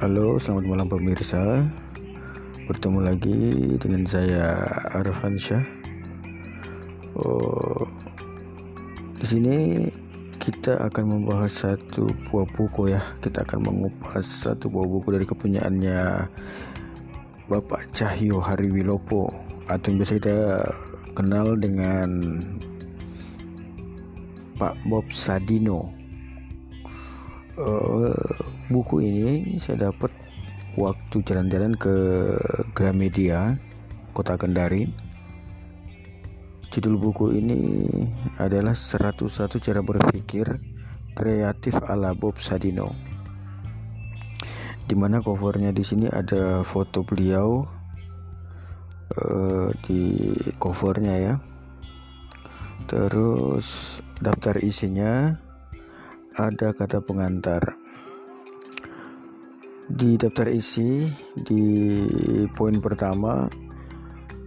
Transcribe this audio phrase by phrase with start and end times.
[0.00, 1.60] Halo, selamat malam pemirsa.
[2.64, 4.64] Bertemu lagi dengan saya
[4.96, 5.60] Arfan Syah.
[7.20, 7.84] Oh,
[9.20, 9.56] di sini
[10.40, 13.04] kita akan membahas satu buah buku ya.
[13.20, 16.32] Kita akan mengupas satu buah buku dari kepunyaannya
[17.52, 19.28] Bapak Cahyo Hariwilopo
[19.68, 20.36] atau yang biasa kita
[21.12, 22.40] kenal dengan
[24.56, 25.99] Pak Bob Sadino.
[27.60, 28.16] Uh,
[28.72, 30.08] buku ini saya dapat
[30.80, 31.92] waktu jalan-jalan ke
[32.72, 33.60] Gramedia
[34.16, 34.88] Kota Kendari.
[36.72, 37.84] Judul buku ini
[38.40, 40.56] adalah 101 cara berpikir
[41.12, 42.96] kreatif ala Bob Sadino
[44.88, 47.62] di mana covernya di sini ada foto beliau
[49.20, 51.34] uh, di covernya ya.
[52.88, 55.36] Terus daftar isinya
[56.38, 57.74] ada kata pengantar
[59.90, 61.02] di daftar isi
[61.34, 61.64] di
[62.54, 63.50] poin pertama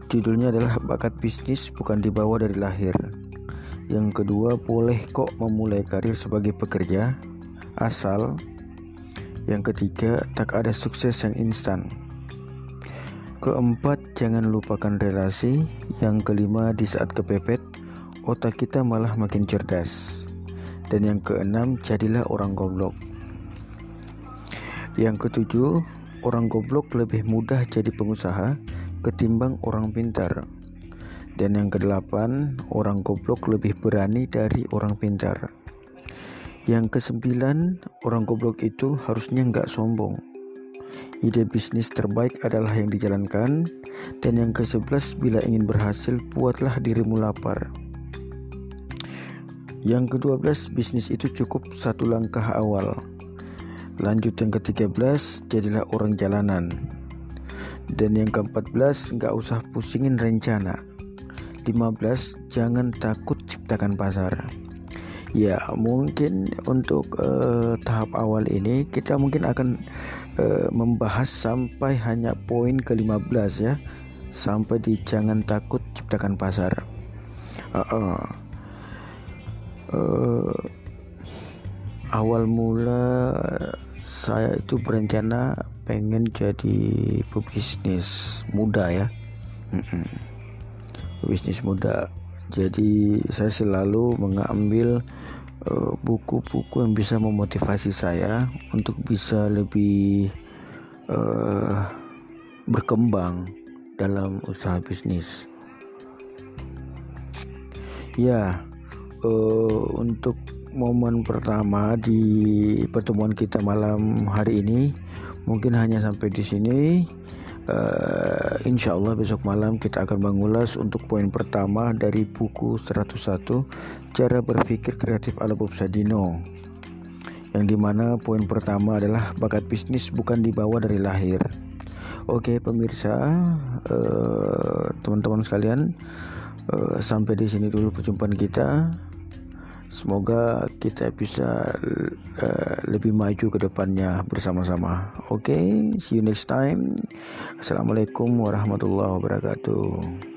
[0.08, 2.96] judulnya adalah bakat bisnis bukan dibawa dari lahir.
[3.92, 7.18] Yang kedua, boleh kok memulai karir sebagai pekerja
[7.76, 8.40] asal.
[9.44, 11.92] Yang ketiga, tak ada sukses yang instan.
[13.44, 15.68] Keempat, jangan lupakan relasi.
[16.00, 17.60] Yang kelima, di saat kepepet,
[18.24, 20.24] otak kita malah makin cerdas.
[20.88, 22.96] Dan yang keenam, jadilah orang goblok.
[25.00, 25.82] Yang ketujuh,
[26.24, 28.56] orang goblok lebih mudah jadi pengusaha
[29.04, 30.48] ketimbang orang pintar.
[31.34, 35.50] Dan yang kedelapan, orang goblok lebih berani dari orang pintar.
[36.64, 40.16] Yang kesembilan, orang goblok itu harusnya nggak sombong.
[41.20, 43.68] Ide bisnis terbaik adalah yang dijalankan.
[44.20, 47.72] Dan yang kesebelas, bila ingin berhasil, buatlah dirimu lapar.
[49.84, 53.04] Yang kedua belas, bisnis itu cukup satu langkah awal.
[54.00, 54.96] Lanjut yang ke-13,
[55.52, 56.72] jadilah orang jalanan.
[57.92, 60.80] Dan yang ke-14, nggak usah pusingin rencana.
[61.68, 64.32] 15, jangan takut ciptakan pasar.
[65.36, 69.84] Ya, mungkin untuk uh, tahap awal ini kita mungkin akan
[70.40, 73.76] uh, membahas sampai hanya poin ke-15 ya.
[74.32, 76.72] Sampai di jangan takut ciptakan pasar.
[77.76, 78.24] Uh -uh.
[79.94, 80.50] Uh,
[82.10, 83.34] awal mula
[84.02, 85.54] saya itu berencana
[85.88, 86.80] pengen jadi
[87.32, 89.08] pebisnis muda ya.
[91.24, 92.12] Pebisnis muda.
[92.52, 95.00] Jadi saya selalu mengambil
[95.66, 100.30] eh, buku-buku uh, yang bisa memotivasi saya untuk bisa lebih
[101.08, 101.88] uh,
[102.68, 103.48] berkembang
[103.96, 105.48] dalam usaha bisnis.
[108.20, 108.62] Ya
[109.24, 110.36] uh, untuk
[110.76, 114.92] momen pertama di pertemuan kita malam hari ini
[115.50, 116.80] mungkin hanya sampai di sini.
[117.64, 123.40] Uh, insya Allah besok malam kita akan mengulas untuk poin pertama dari buku 101
[124.12, 126.44] cara berpikir kreatif ala Bob Sadino
[127.54, 131.40] yang di mana poin pertama adalah bakat bisnis bukan dibawa dari lahir.
[132.26, 133.16] Oke pemirsa
[133.88, 135.80] eh, teman-teman uh, sekalian
[136.72, 138.96] uh, sampai di sini dulu perjumpaan kita
[139.94, 141.70] Semoga kita bisa
[142.42, 145.14] uh, lebih maju ke depannya bersama-sama.
[145.30, 145.66] Oke, okay,
[146.02, 146.98] see you next time.
[147.62, 150.33] Assalamualaikum warahmatullahi wabarakatuh.